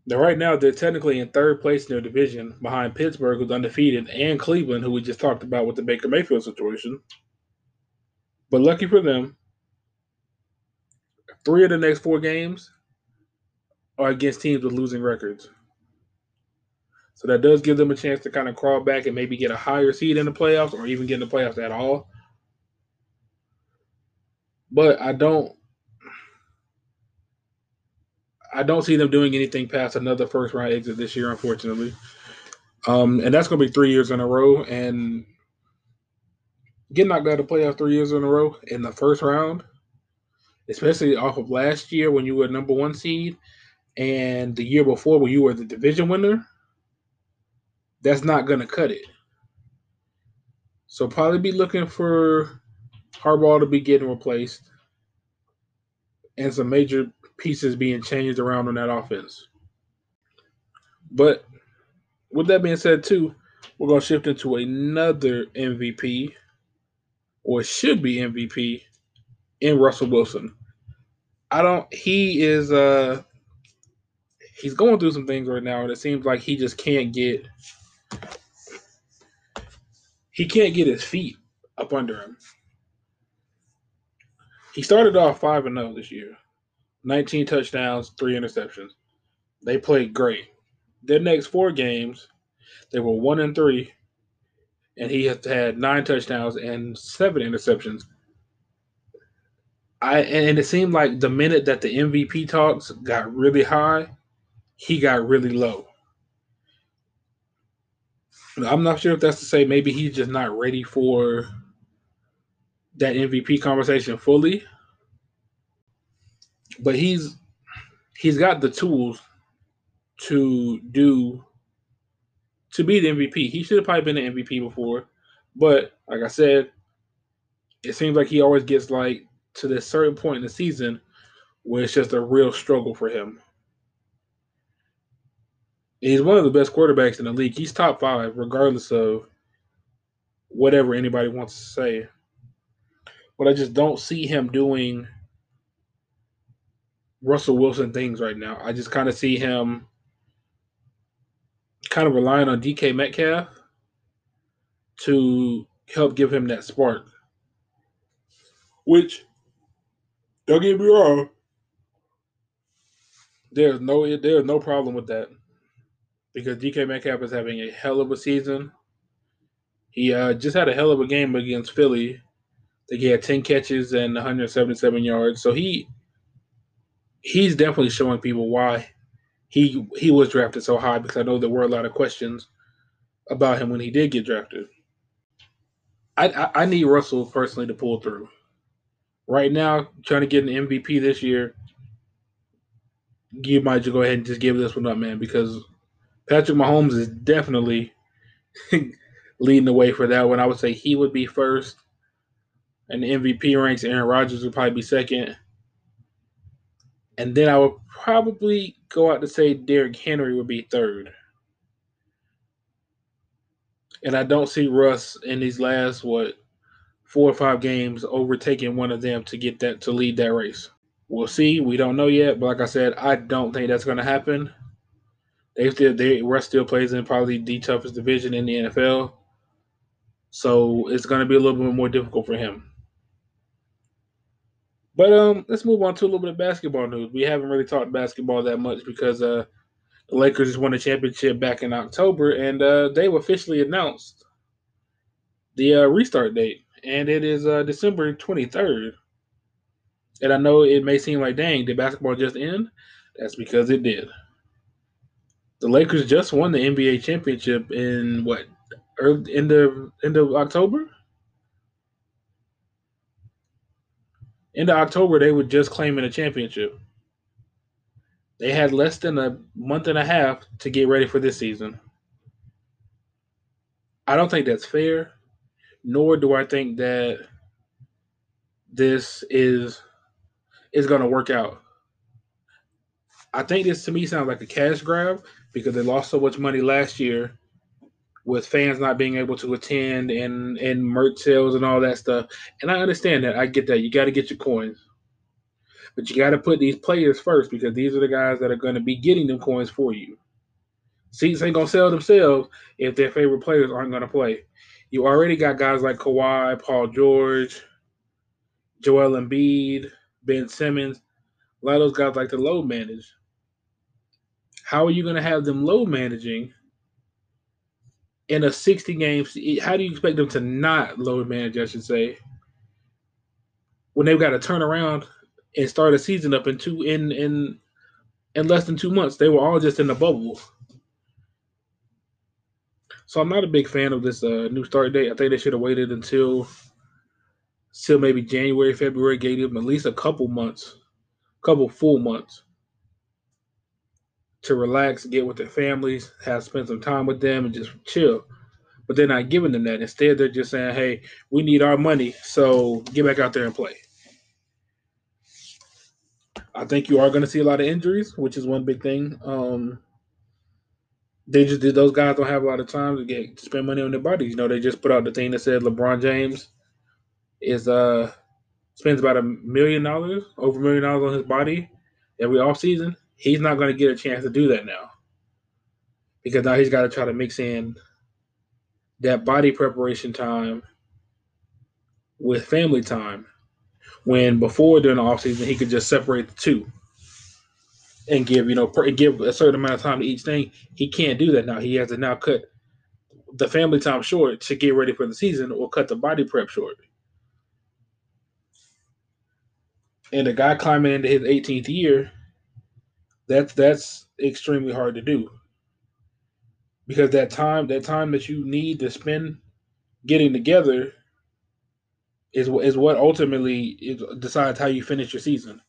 Now, 0.10 0.18
right 0.18 0.40
now, 0.40 0.56
they're 0.56 0.72
technically 0.72 1.20
in 1.20 1.30
third 1.30 1.62
place 1.62 1.86
in 1.86 1.94
their 1.94 2.02
division 2.02 2.56
behind 2.64 2.96
Pittsburgh, 2.96 3.38
who's 3.38 3.52
undefeated, 3.52 4.10
and 4.10 4.40
Cleveland, 4.40 4.84
who 4.84 4.90
we 4.90 5.02
just 5.02 5.20
talked 5.20 5.44
about 5.44 5.68
with 5.68 5.76
the 5.76 5.84
Baker 5.84 6.08
Mayfield 6.08 6.44
situation. 6.44 7.00
But 8.50 8.62
lucky 8.62 8.88
for 8.88 9.02
them, 9.02 9.38
three 11.46 11.64
of 11.64 11.70
the 11.70 11.78
next 11.78 12.00
four 12.00 12.20
games 12.20 12.72
are 13.98 14.10
against 14.10 14.42
teams 14.42 14.64
with 14.64 14.74
losing 14.74 15.02
records. 15.02 15.50
So 17.16 17.28
that 17.28 17.42
does 17.42 17.62
give 17.62 17.76
them 17.76 17.92
a 17.92 17.96
chance 17.96 18.22
to 18.22 18.30
kind 18.30 18.48
of 18.48 18.56
crawl 18.56 18.80
back 18.82 19.06
and 19.06 19.14
maybe 19.14 19.36
get 19.36 19.52
a 19.52 19.58
higher 19.58 19.92
seed 19.92 20.18
in 20.18 20.26
the 20.26 20.32
playoffs 20.32 20.74
or 20.74 20.88
even 20.88 21.06
get 21.06 21.22
in 21.22 21.28
the 21.28 21.36
playoffs 21.36 21.58
at 21.58 21.72
all. 21.72 22.08
But 24.72 25.02
I 25.02 25.12
don't 25.12 25.52
I 28.54 28.64
don't 28.64 28.84
see 28.84 28.96
them 28.96 29.12
doing 29.12 29.36
anything 29.36 29.68
past 29.68 29.96
another 29.96 30.28
first 30.28 30.54
round 30.54 30.74
exit 30.74 30.98
this 30.98 31.16
year, 31.16 31.32
unfortunately. 31.32 31.94
Um, 32.88 33.20
and 33.20 33.34
that's 33.34 33.48
going 33.48 33.60
to 33.60 33.66
be 33.66 33.72
three 33.72 33.92
years 33.92 34.12
in 34.12 34.20
a 34.20 34.26
row. 34.26 34.64
And 34.64 35.26
getting 36.94 37.10
knocked 37.10 37.28
out 37.28 37.40
of 37.40 37.48
the 37.48 37.54
playoff 37.54 37.78
three 37.78 37.94
years 37.94 38.12
in 38.12 38.24
a 38.24 38.28
row 38.28 38.56
in 38.68 38.82
the 38.82 38.92
first 38.92 39.22
round, 39.22 39.64
especially 40.70 41.16
off 41.16 41.38
of 41.38 41.50
last 41.50 41.92
year 41.92 42.12
when 42.12 42.26
you 42.26 42.36
were 42.36 42.48
number 42.48 42.74
one 42.74 42.94
seed, 42.94 43.38
and 43.98 44.56
the 44.56 44.64
year 44.64 44.84
before 44.84 45.20
when 45.20 45.32
you 45.32 45.42
were 45.42 45.54
the 45.54 45.66
division 45.66 46.08
winner, 46.08 46.46
that's 48.02 48.24
not 48.24 48.46
going 48.46 48.60
to 48.60 48.68
cut 48.68 48.92
it. 48.92 49.06
So 50.88 51.08
probably 51.08 51.40
be 51.40 51.52
looking 51.52 51.86
for 51.86 52.62
Harbaugh 53.14 53.60
to 53.60 53.66
be 53.66 53.80
getting 53.80 54.10
replaced 54.10 54.64
and 56.38 56.54
some 56.54 56.70
major 56.70 57.12
pieces 57.38 57.76
being 57.76 58.02
changed 58.02 58.40
around 58.40 58.68
on 58.68 58.76
that 58.76 58.90
offense. 58.90 59.48
But 61.12 61.44
with 62.32 62.48
that 62.48 62.64
being 62.64 62.78
said, 62.78 63.04
too, 63.04 63.36
we're 63.78 63.88
going 63.88 64.00
to 64.00 64.06
shift 64.06 64.28
into 64.28 64.56
another 64.56 65.46
MVP, 65.56 66.34
or 67.44 67.64
should 67.64 68.02
be 68.02 68.18
MVP, 68.18 68.84
in 69.62 69.78
Russell 69.78 70.10
Wilson. 70.10 70.56
I 71.52 71.62
don't, 71.62 71.92
he 71.94 72.44
is, 72.44 72.72
uh, 72.72 73.24
he's 74.62 74.74
going 74.74 75.00
through 75.00 75.12
some 75.14 75.26
things 75.26 75.48
right 75.48 75.64
now, 75.64 75.82
and 75.82 75.92
it 75.92 75.98
seems 75.98 76.26
like 76.26 76.42
he 76.42 76.56
just 76.56 76.78
can't 76.78 77.14
get, 77.14 77.48
he 80.32 80.48
can't 80.48 80.74
get 80.74 80.88
his 80.88 81.04
feet 81.04 81.38
up 81.78 81.94
under 81.94 82.22
him. 82.22 82.38
He 84.76 84.84
started 84.84 85.18
off 85.18 85.40
5 85.40 85.66
and 85.66 85.78
0 85.78 85.94
this 85.94 86.12
year. 86.12 86.38
19 87.04 87.46
touchdowns, 87.46 88.12
three 88.20 88.36
interceptions. 88.36 88.92
They 89.66 89.78
played 89.78 90.14
great. 90.14 90.48
Their 91.04 91.20
next 91.20 91.48
four 91.48 91.72
games, 91.72 92.28
they 92.92 93.00
were 93.00 93.14
one 93.14 93.40
and 93.40 93.56
three, 93.56 93.92
and 94.98 95.10
he 95.10 95.26
has 95.26 95.44
had 95.46 95.78
nine 95.78 96.04
touchdowns 96.04 96.58
and 96.58 96.98
seven 96.98 97.42
interceptions. 97.42 98.04
I 100.02 100.20
and 100.22 100.58
it 100.58 100.66
seemed 100.66 100.94
like 100.94 101.20
the 101.20 101.30
minute 101.30 101.66
that 101.66 101.82
the 101.82 101.94
MVP 101.94 102.48
talks 102.48 102.92
got 102.92 103.34
really 103.34 103.64
high, 103.64 104.08
he 104.78 105.00
got 105.00 105.28
really 105.28 105.50
low. 105.50 105.88
I'm 108.66 108.84
not 108.84 109.00
sure 109.00 109.14
if 109.14 109.20
that's 109.20 109.40
to 109.40 109.46
say 109.46 109.66
maybe 109.66 109.92
he's 109.92 110.16
just 110.16 110.32
not 110.32 110.58
ready 110.58 110.84
for 110.84 111.48
that 112.98 113.16
MVP 113.16 113.62
conversation 113.62 114.18
fully 114.18 114.64
but 116.82 116.96
he's 116.96 117.38
he's 118.18 118.38
got 118.38 118.62
the 118.62 118.70
tools 118.70 119.22
to 120.18 120.80
do 120.92 121.44
to 122.72 122.84
be 122.84 123.00
the 123.00 123.10
MVP. 123.10 123.50
He 123.50 123.64
should 123.64 123.78
have 123.78 123.86
probably 123.86 124.14
been 124.14 124.34
the 124.34 124.44
MVP 124.44 124.62
before, 124.62 125.10
but 125.56 125.94
like 126.08 126.22
I 126.22 126.28
said, 126.28 126.72
it 127.84 127.94
seems 127.94 128.16
like 128.16 128.28
he 128.28 128.42
always 128.42 128.64
gets 128.64 128.90
like 128.90 129.24
to 129.60 129.68
this 129.68 129.86
certain 129.86 130.16
point 130.16 130.38
in 130.38 130.44
the 130.44 130.50
season 130.50 131.00
where 131.64 131.84
it's 131.84 131.94
just 131.94 132.14
a 132.14 132.22
real 132.22 132.52
struggle 132.52 132.96
for 132.96 133.10
him. 133.10 133.40
He's 136.02 136.22
one 136.22 136.38
of 136.38 136.46
the 136.46 136.50
best 136.50 136.74
quarterbacks 136.74 137.20
in 137.20 137.26
the 137.26 137.34
league. 137.34 137.58
He's 137.58 137.74
top 137.74 138.00
five, 138.00 138.38
regardless 138.38 138.92
of 138.92 139.26
whatever 140.48 140.94
anybody 140.94 141.28
wants 141.28 141.56
to 141.58 141.66
say. 141.66 142.08
But 143.38 143.48
I 143.48 143.54
just 143.54 143.74
don't 143.74 144.00
see 144.00 144.26
him 144.26 144.52
doing 144.52 145.08
Russell 147.22 147.58
Wilson 147.58 147.92
things 147.92 148.22
right 148.22 148.38
now. 148.38 148.60
I 148.64 148.72
just 148.72 148.92
kind 148.92 149.10
of 149.10 149.16
see 149.16 149.38
him 149.38 149.88
kind 151.90 152.08
of 152.08 152.14
relying 152.14 152.48
on 152.48 152.62
DK 152.62 152.96
Metcalf 152.96 153.48
to 155.02 155.68
help 155.94 156.16
give 156.16 156.34
him 156.34 156.48
that 156.48 156.64
spark. 156.64 157.08
Which, 158.86 159.26
don't 160.50 160.62
get 160.64 160.80
me 160.80 160.86
wrong, 160.88 161.30
there's 163.52 163.80
no 163.80 164.18
there's 164.18 164.46
no 164.46 164.60
problem 164.60 164.96
with 164.96 165.06
that 165.08 165.30
because 166.34 166.58
DK 166.58 166.88
Metcalf 166.88 167.22
is 167.22 167.32
having 167.32 167.62
a 167.62 167.72
hell 167.72 168.02
of 168.02 168.12
a 168.12 168.18
season. 168.18 168.72
He 169.92 170.12
uh, 170.12 170.34
just 170.34 170.58
had 170.58 170.68
a 170.68 170.74
hell 170.74 170.92
of 170.92 171.02
a 171.02 171.08
game 171.08 171.36
against 171.36 171.74
Philly. 171.74 172.22
I 172.92 172.96
he 172.96 173.06
had 173.06 173.22
10 173.22 173.44
catches 173.44 173.94
and 173.94 174.16
177 174.16 175.04
yards. 175.04 175.42
So 175.44 175.54
he 175.54 175.88
he's 177.22 177.56
definitely 177.56 177.92
showing 177.92 178.20
people 178.20 178.50
why 178.50 178.90
he 179.50 179.86
he 179.98 180.10
was 180.10 180.30
drafted 180.30 180.64
so 180.64 180.80
high 180.80 180.98
because 180.98 181.18
I 181.18 181.24
know 181.24 181.38
there 181.38 181.50
were 181.50 181.64
a 181.64 181.68
lot 181.68 181.86
of 181.86 181.94
questions 181.94 182.48
about 183.30 183.62
him 183.62 183.70
when 183.70 183.80
he 183.80 183.92
did 183.92 184.10
get 184.10 184.26
drafted. 184.26 184.66
I, 186.18 186.30
I, 186.30 186.64
I 186.64 186.66
need 186.66 186.86
Russell 186.86 187.28
personally 187.28 187.68
to 187.68 187.76
pull 187.76 188.02
through. 188.02 188.30
Right 189.30 189.52
now, 189.52 189.88
trying 190.04 190.22
to 190.22 190.28
get 190.28 190.44
an 190.44 190.50
MVP 190.50 191.00
this 191.00 191.22
year, 191.22 191.56
you 193.32 193.62
might 193.62 193.84
just 193.84 193.94
go 193.94 194.02
ahead 194.02 194.16
and 194.16 194.26
just 194.26 194.42
give 194.42 194.58
this 194.58 194.76
one 194.76 194.88
up, 194.88 194.98
man, 194.98 195.20
because 195.20 195.64
Patrick 196.28 196.58
Mahomes 196.58 196.94
is 196.94 197.10
definitely 197.10 197.94
leading 199.40 199.66
the 199.66 199.74
way 199.74 199.92
for 199.92 200.08
that 200.08 200.28
one. 200.28 200.40
I 200.40 200.48
would 200.48 200.58
say 200.58 200.74
he 200.74 200.96
would 200.96 201.14
be 201.14 201.28
first. 201.28 201.78
And 202.90 203.04
the 203.04 203.12
MVP 203.12 203.64
ranks, 203.64 203.84
Aaron 203.84 204.08
Rodgers 204.08 204.44
would 204.44 204.52
probably 204.54 204.72
be 204.72 204.82
second. 204.82 205.38
And 207.20 207.36
then 207.36 207.50
I 207.50 207.58
would 207.60 207.74
probably 207.88 208.78
go 208.90 209.12
out 209.12 209.22
to 209.22 209.28
say 209.28 209.54
Derrick 209.54 209.96
Henry 209.96 210.34
would 210.34 210.48
be 210.48 210.68
third. 210.72 211.12
And 214.04 214.16
I 214.16 214.24
don't 214.24 214.50
see 214.50 214.66
Russ 214.66 215.18
in 215.24 215.40
these 215.40 215.60
last 215.60 216.04
what 216.04 216.34
four 217.10 217.28
or 217.28 217.34
five 217.34 217.60
games 217.60 218.06
overtaking 218.08 218.76
one 218.76 218.92
of 218.92 219.02
them 219.02 219.24
to 219.24 219.36
get 219.36 219.60
that 219.60 219.82
to 219.82 219.92
lead 219.92 220.16
that 220.16 220.32
race. 220.32 220.70
We'll 221.08 221.26
see. 221.26 221.60
We 221.60 221.76
don't 221.76 221.96
know 221.96 222.06
yet, 222.06 222.40
but 222.40 222.46
like 222.46 222.62
I 222.62 222.66
said, 222.66 222.94
I 222.94 223.16
don't 223.16 223.52
think 223.52 223.68
that's 223.68 223.84
going 223.84 223.98
to 223.98 224.04
happen. 224.04 224.54
They 225.56 225.72
still 225.72 225.96
they 225.96 226.22
Russ 226.22 226.46
still 226.46 226.66
plays 226.66 226.94
in 226.94 227.04
probably 227.04 227.40
the 227.40 227.60
toughest 227.60 227.96
division 227.96 228.36
in 228.36 228.46
the 228.46 228.54
NFL, 228.54 229.14
so 230.30 230.88
it's 230.90 231.08
going 231.08 231.22
to 231.22 231.26
be 231.26 231.36
a 231.36 231.40
little 231.40 231.60
bit 231.60 231.74
more 231.74 231.90
difficult 231.90 232.28
for 232.28 232.38
him. 232.38 232.70
But 234.96 235.12
um, 235.12 235.46
let's 235.50 235.66
move 235.66 235.82
on 235.82 235.96
to 235.96 236.06
a 236.06 236.08
little 236.08 236.20
bit 236.20 236.30
of 236.30 236.38
basketball 236.38 236.88
news. 236.88 237.12
We 237.12 237.24
haven't 237.24 237.50
really 237.50 237.66
talked 237.66 237.92
basketball 237.92 238.44
that 238.44 238.58
much 238.60 238.86
because 238.86 239.24
uh, 239.24 239.46
the 240.10 240.16
Lakers 240.16 240.50
just 240.50 240.60
won 240.60 240.76
a 240.76 240.80
championship 240.80 241.40
back 241.40 241.64
in 241.64 241.74
October, 241.74 242.32
and 242.32 242.62
uh, 242.62 242.90
they've 242.90 243.14
officially 243.14 243.62
announced 243.62 244.26
the 245.56 245.76
uh, 245.76 245.86
restart 245.86 246.36
date, 246.36 246.66
and 246.84 247.10
it 247.10 247.24
is 247.24 247.46
uh, 247.46 247.64
December 247.64 248.14
twenty 248.14 248.46
third. 248.46 248.94
And 250.22 250.34
I 250.34 250.38
know 250.38 250.64
it 250.64 250.84
may 250.84 250.98
seem 250.98 251.22
like, 251.22 251.38
dang, 251.38 251.66
did 251.66 251.78
basketball 251.78 252.16
just 252.16 252.36
end? 252.36 252.70
That's 253.18 253.36
because 253.36 253.70
it 253.70 253.84
did. 253.84 254.10
The 255.62 255.68
Lakers 255.68 256.08
just 256.08 256.34
won 256.34 256.52
the 256.52 256.60
NBA 256.60 257.04
championship 257.04 257.72
in 257.72 258.24
what 258.24 258.46
early, 259.00 259.36
end 259.36 259.52
of 259.52 259.92
end 260.04 260.18
of 260.18 260.34
October. 260.36 260.90
End 264.56 264.70
of 264.70 264.78
October, 264.78 265.20
they 265.20 265.32
were 265.32 265.44
just 265.44 265.72
claiming 265.72 266.06
a 266.06 266.10
championship. 266.10 266.78
They 268.40 268.52
had 268.52 268.74
less 268.74 268.98
than 268.98 269.18
a 269.18 269.38
month 269.56 269.88
and 269.88 269.98
a 269.98 270.06
half 270.06 270.40
to 270.60 270.70
get 270.70 270.88
ready 270.88 271.06
for 271.06 271.20
this 271.20 271.38
season. 271.38 271.80
I 274.08 274.16
don't 274.16 274.32
think 274.32 274.46
that's 274.46 274.66
fair, 274.66 275.12
nor 275.84 276.18
do 276.18 276.34
I 276.34 276.46
think 276.46 276.78
that 276.78 277.28
this 278.72 279.24
is 279.30 279.82
is 280.72 280.86
going 280.86 281.02
to 281.02 281.08
work 281.08 281.30
out. 281.30 281.62
I 283.34 283.44
think 283.44 283.66
this 283.66 283.86
to 283.86 283.92
me 283.92 284.06
sounds 284.06 284.28
like 284.28 284.42
a 284.42 284.46
cash 284.46 284.82
grab 284.82 285.24
because 285.54 285.74
they 285.76 285.82
lost 285.82 286.12
so 286.12 286.20
much 286.20 286.38
money 286.38 286.62
last 286.62 287.00
year 287.00 287.40
with 288.26 288.46
fans 288.46 288.80
not 288.80 288.98
being 288.98 289.18
able 289.18 289.36
to 289.38 289.54
attend 289.54 290.12
and 290.12 290.58
and 290.58 290.86
merch 290.86 291.20
sales 291.20 291.56
and 291.56 291.66
all 291.66 291.80
that 291.82 291.98
stuff. 291.98 292.28
And 292.62 292.72
I 292.72 292.80
understand 292.80 293.24
that. 293.24 293.38
I 293.38 293.46
get 293.48 293.68
that. 293.68 293.80
You 293.80 293.92
got 293.92 294.06
to 294.06 294.12
get 294.12 294.30
your 294.30 294.38
coins. 294.38 294.78
But 295.96 296.10
you 296.10 296.16
got 296.16 296.30
to 296.30 296.38
put 296.38 296.60
these 296.60 296.76
players 296.76 297.20
first 297.20 297.52
because 297.52 297.74
these 297.74 297.96
are 297.96 298.00
the 298.00 298.08
guys 298.08 298.40
that 298.40 298.52
are 298.52 298.56
going 298.56 298.76
to 298.76 298.80
be 298.82 298.96
getting 298.96 299.28
them 299.28 299.40
coins 299.40 299.70
for 299.70 299.94
you. 299.94 300.18
Seats 301.12 301.42
ain't 301.42 301.56
going 301.56 301.66
to 301.66 301.72
sell 301.72 301.90
themselves 301.90 302.50
if 302.78 302.96
their 302.96 303.12
favorite 303.12 303.42
players 303.42 303.72
aren't 303.72 303.90
going 303.90 304.02
to 304.04 304.08
play. 304.08 304.44
You 304.92 305.06
already 305.06 305.36
got 305.36 305.58
guys 305.58 305.84
like 305.84 305.98
Kawhi, 305.98 306.62
Paul 306.62 306.88
George, 306.88 307.62
Joel 308.82 309.12
Embiid, 309.12 309.92
Ben 310.24 310.50
Simmons. 310.50 311.02
A 311.62 311.66
lot 311.66 311.76
of 311.76 311.82
those 311.82 311.98
guys 311.98 312.16
like 312.16 312.30
to 312.30 312.38
load 312.38 312.68
manage. 312.68 313.08
How 314.64 314.86
are 314.86 314.92
you 314.92 315.04
going 315.04 315.16
to 315.16 315.22
have 315.22 315.46
them 315.46 315.64
load 315.64 315.90
managing 315.90 316.54
in 318.30 318.44
a 318.44 318.52
60 318.52 318.96
game? 318.96 319.26
How 319.62 319.78
do 319.78 319.84
you 319.84 319.92
expect 319.92 320.16
them 320.16 320.30
to 320.30 320.40
not 320.40 320.98
load 320.98 321.28
manage, 321.28 321.58
I 321.58 321.66
should 321.66 321.84
say, 321.84 322.18
when 323.94 324.06
they've 324.06 324.20
got 324.20 324.30
to 324.30 324.40
turn 324.40 324.62
around 324.62 325.06
and 325.58 325.70
start 325.70 325.94
a 325.94 326.00
season 326.00 326.34
up 326.34 326.48
in 326.48 326.58
two 326.58 326.84
in 326.84 327.12
in 327.12 327.60
in 328.36 328.48
less 328.48 328.66
than 328.66 328.78
two 328.78 328.92
months? 328.92 329.18
They 329.18 329.30
were 329.30 329.40
all 329.40 329.60
just 329.60 329.80
in 329.80 329.88
the 329.88 329.96
bubble. 329.96 330.40
So 333.10 333.20
I'm 333.20 333.30
not 333.30 333.44
a 333.44 333.48
big 333.48 333.68
fan 333.68 333.92
of 333.92 334.04
this 334.04 334.24
uh, 334.24 334.50
new 334.52 334.64
start 334.64 334.94
date. 334.94 335.12
I 335.12 335.16
think 335.16 335.32
they 335.32 335.38
should 335.38 335.54
have 335.54 335.64
waited 335.64 335.92
until 335.92 336.48
till 337.74 337.98
maybe 337.98 338.22
January, 338.22 338.72
February, 338.72 339.18
gave 339.18 339.42
them 339.42 339.58
at 339.58 339.64
least 339.64 339.88
a 339.88 339.94
couple 339.94 340.28
months, 340.28 340.76
couple 341.42 341.68
full 341.68 341.98
months 341.98 342.44
to 344.44 344.54
relax, 344.54 345.08
get 345.08 345.26
with 345.26 345.38
their 345.38 345.48
families, 345.48 346.12
have 346.24 346.44
spend 346.44 346.68
some 346.68 346.80
time 346.80 347.08
with 347.08 347.20
them, 347.20 347.46
and 347.46 347.54
just 347.56 347.72
chill. 347.84 348.26
But 348.86 348.96
they're 348.96 349.08
not 349.08 349.30
giving 349.30 349.54
them 349.54 349.64
that. 349.64 349.82
Instead, 349.82 350.20
they're 350.20 350.30
just 350.30 350.52
saying, 350.52 350.76
"Hey, 350.76 351.02
we 351.32 351.42
need 351.42 351.64
our 351.64 351.78
money, 351.78 352.14
so 352.22 352.82
get 352.94 353.06
back 353.06 353.18
out 353.18 353.34
there 353.34 353.46
and 353.46 353.56
play." 353.56 353.76
I 356.54 356.64
think 356.64 356.90
you 356.90 357.00
are 357.00 357.10
going 357.10 357.22
to 357.22 357.28
see 357.28 357.40
a 357.40 357.44
lot 357.44 357.60
of 357.60 357.66
injuries, 357.66 358.16
which 358.20 358.38
is 358.38 358.46
one 358.46 358.66
big 358.66 358.84
thing. 358.84 359.20
Um, 359.26 359.80
they 361.30 361.46
just 361.46 361.62
those 361.76 361.92
guys 361.92 362.16
don't 362.16 362.28
have 362.28 362.42
a 362.42 362.46
lot 362.46 362.60
of 362.60 362.68
time 362.68 362.98
to 362.98 363.06
get 363.06 363.38
to 363.38 363.46
spend 363.46 363.68
money 363.68 363.84
on 363.84 363.92
their 363.92 364.00
bodies. 364.00 364.32
You 364.32 364.36
know, 364.36 364.48
they 364.48 364.60
just 364.60 364.82
put 364.82 364.92
out 364.92 365.04
the 365.04 365.12
thing 365.12 365.32
that 365.32 365.40
said 365.40 365.62
LeBron 365.62 366.02
James 366.02 366.50
is 367.40 367.68
uh 367.68 368.12
spends 368.74 369.00
about 369.00 369.18
a 369.18 369.22
million 369.22 369.84
dollars, 369.84 370.24
over 370.38 370.60
a 370.60 370.62
million 370.62 370.84
dollars 370.84 371.12
on 371.12 371.18
his 371.20 371.28
body 371.28 371.70
every 372.20 372.40
off 372.40 372.58
season. 372.58 372.96
He's 373.16 373.40
not 373.40 373.56
going 373.56 373.72
to 373.72 373.78
get 373.78 373.92
a 373.92 373.96
chance 373.96 374.24
to 374.24 374.30
do 374.30 374.48
that 374.48 374.66
now 374.66 374.90
because 376.24 376.44
now 376.44 376.56
he's 376.56 376.70
got 376.70 376.82
to 376.82 376.90
try 376.90 377.06
to 377.06 377.14
mix 377.14 377.38
in 377.38 377.76
that 379.02 379.24
body 379.24 379.52
preparation 379.52 380.12
time 380.12 380.64
with 382.20 382.46
family 382.46 382.82
time. 382.82 383.28
When 384.06 384.40
before 384.40 384.80
during 384.80 384.98
the 384.98 385.04
off 385.04 385.22
season 385.22 385.46
he 385.46 385.56
could 385.56 385.70
just 385.70 385.90
separate 385.90 386.28
the 386.28 386.36
two 386.36 386.72
and 388.10 388.26
give 388.26 388.50
you 388.50 388.56
know 388.56 388.68
give 388.68 389.22
a 389.22 389.34
certain 389.34 389.56
amount 389.56 389.76
of 389.76 389.82
time 389.82 390.00
to 390.00 390.06
each 390.06 390.24
thing. 390.24 390.52
He 390.76 390.90
can't 390.90 391.20
do 391.20 391.32
that 391.34 391.46
now. 391.46 391.60
He 391.60 391.76
has 391.76 391.90
to 391.90 391.98
now 391.98 392.16
cut 392.16 392.44
the 393.34 393.48
family 393.48 393.80
time 393.80 394.02
short 394.02 394.42
to 394.42 394.56
get 394.56 394.76
ready 394.76 394.94
for 394.94 395.06
the 395.08 395.16
season, 395.16 395.52
or 395.52 395.70
cut 395.70 395.88
the 395.88 395.96
body 395.96 396.24
prep 396.24 396.50
short. 396.50 396.78
And 400.12 400.28
a 400.28 400.34
guy 400.34 400.56
climbing 400.56 400.94
into 400.94 401.08
his 401.08 401.22
18th 401.22 401.68
year 401.68 402.12
that's 403.28 403.54
that's 403.54 404.08
extremely 404.22 404.74
hard 404.74 404.96
to 404.96 405.02
do 405.02 405.30
because 406.88 407.12
that 407.12 407.30
time 407.30 407.68
that 407.68 407.84
time 407.84 408.12
that 408.12 408.28
you 408.28 408.44
need 408.46 408.80
to 408.80 408.90
spend 408.90 409.38
getting 410.08 410.34
together 410.34 410.92
is 412.34 412.48
is 412.48 412.78
what 412.78 412.98
ultimately 412.98 413.98
decides 414.18 414.60
how 414.60 414.66
you 414.66 414.84
finish 414.84 415.14
your 415.14 415.22
season. 415.22 415.62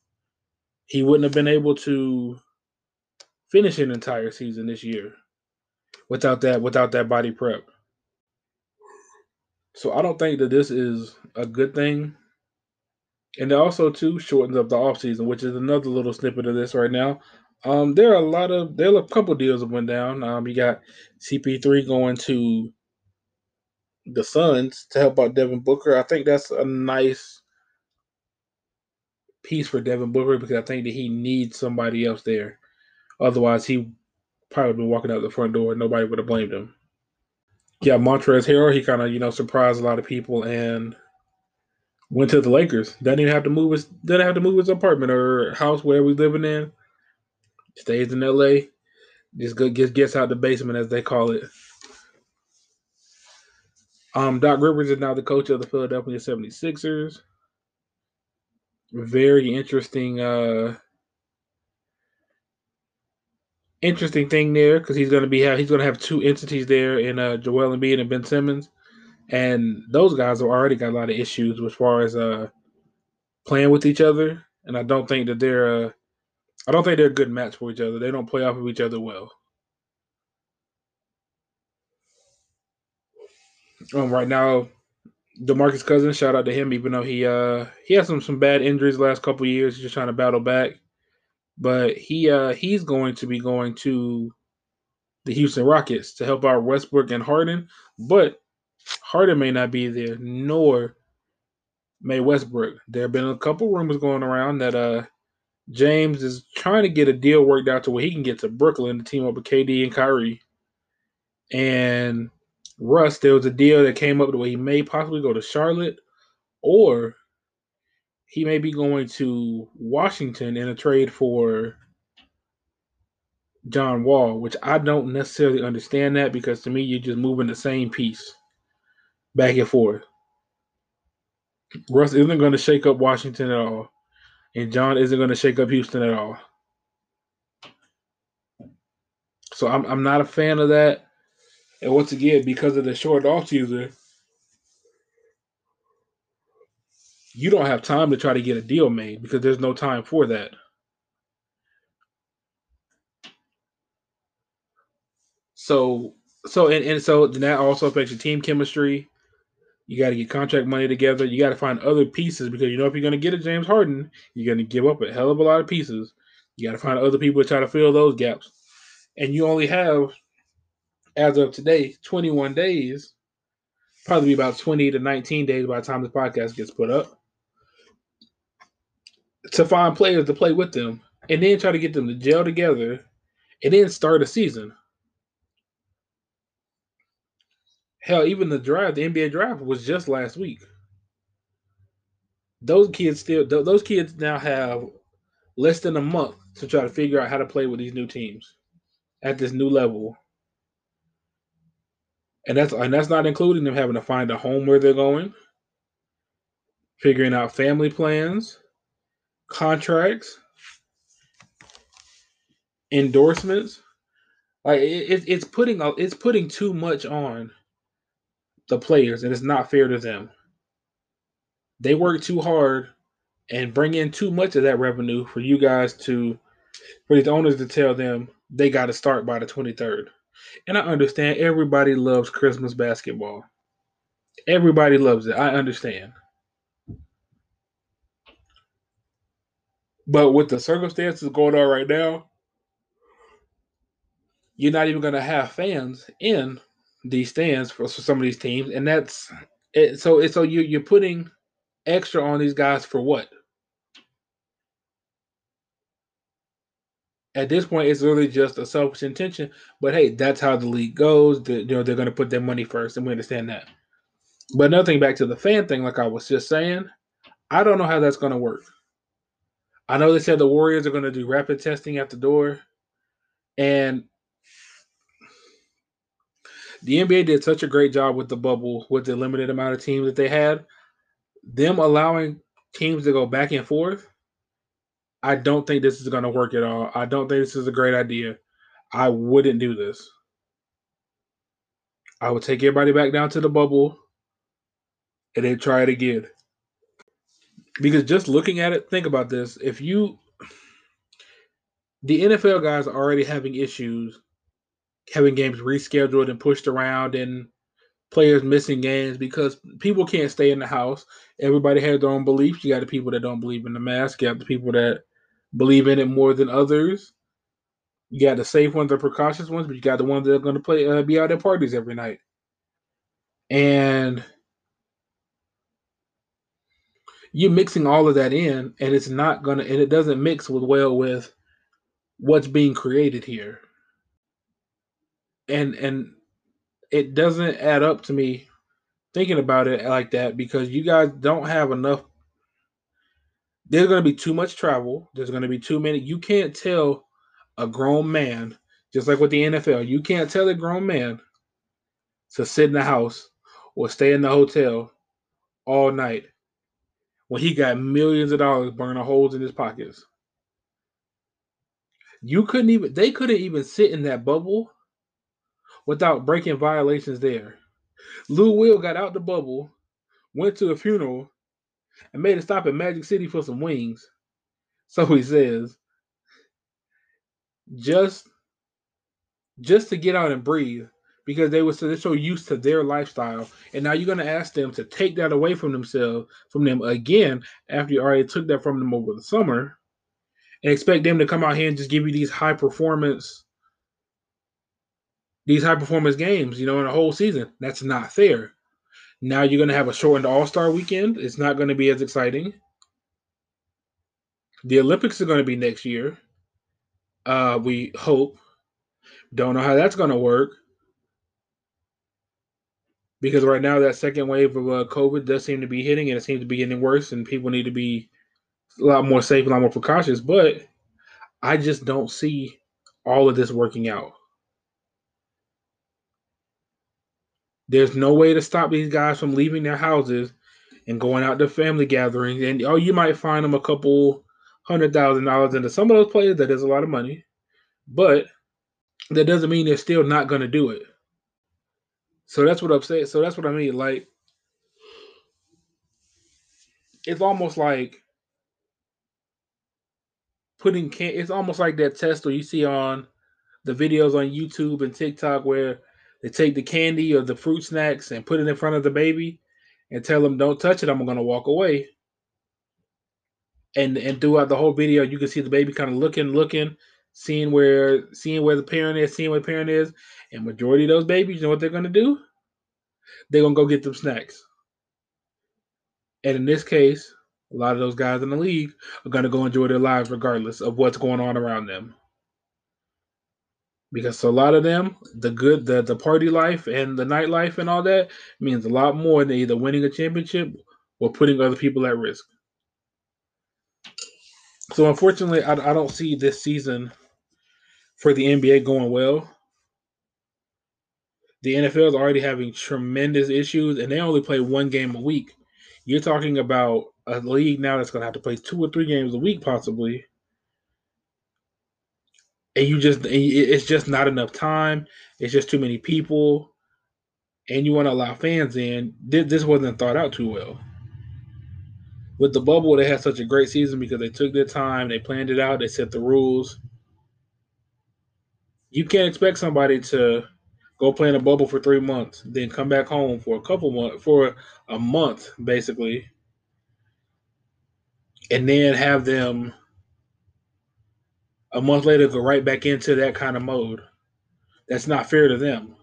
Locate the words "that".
6.41-6.61, 6.93-7.09, 10.41-10.51, 19.61-19.71, 30.85-30.93, 75.29-75.39, 104.59-104.75, 113.85-113.95, 126.17-126.33, 140.71-141.10, 150.27-150.51, 157.27-157.59, 224.63-224.79, 263.51-263.69, 280.07-280.17, 313.13-313.21, 314.73-315.03, 320.27-320.35, 328.17-328.33, 340.13-340.37, 364.03-364.25, 385.17-385.33, 388.49-388.63, 413.79-413.97, 436.37-436.51, 439.11-439.27, 451.77-451.97, 487.83-488.11, 542.97-543.15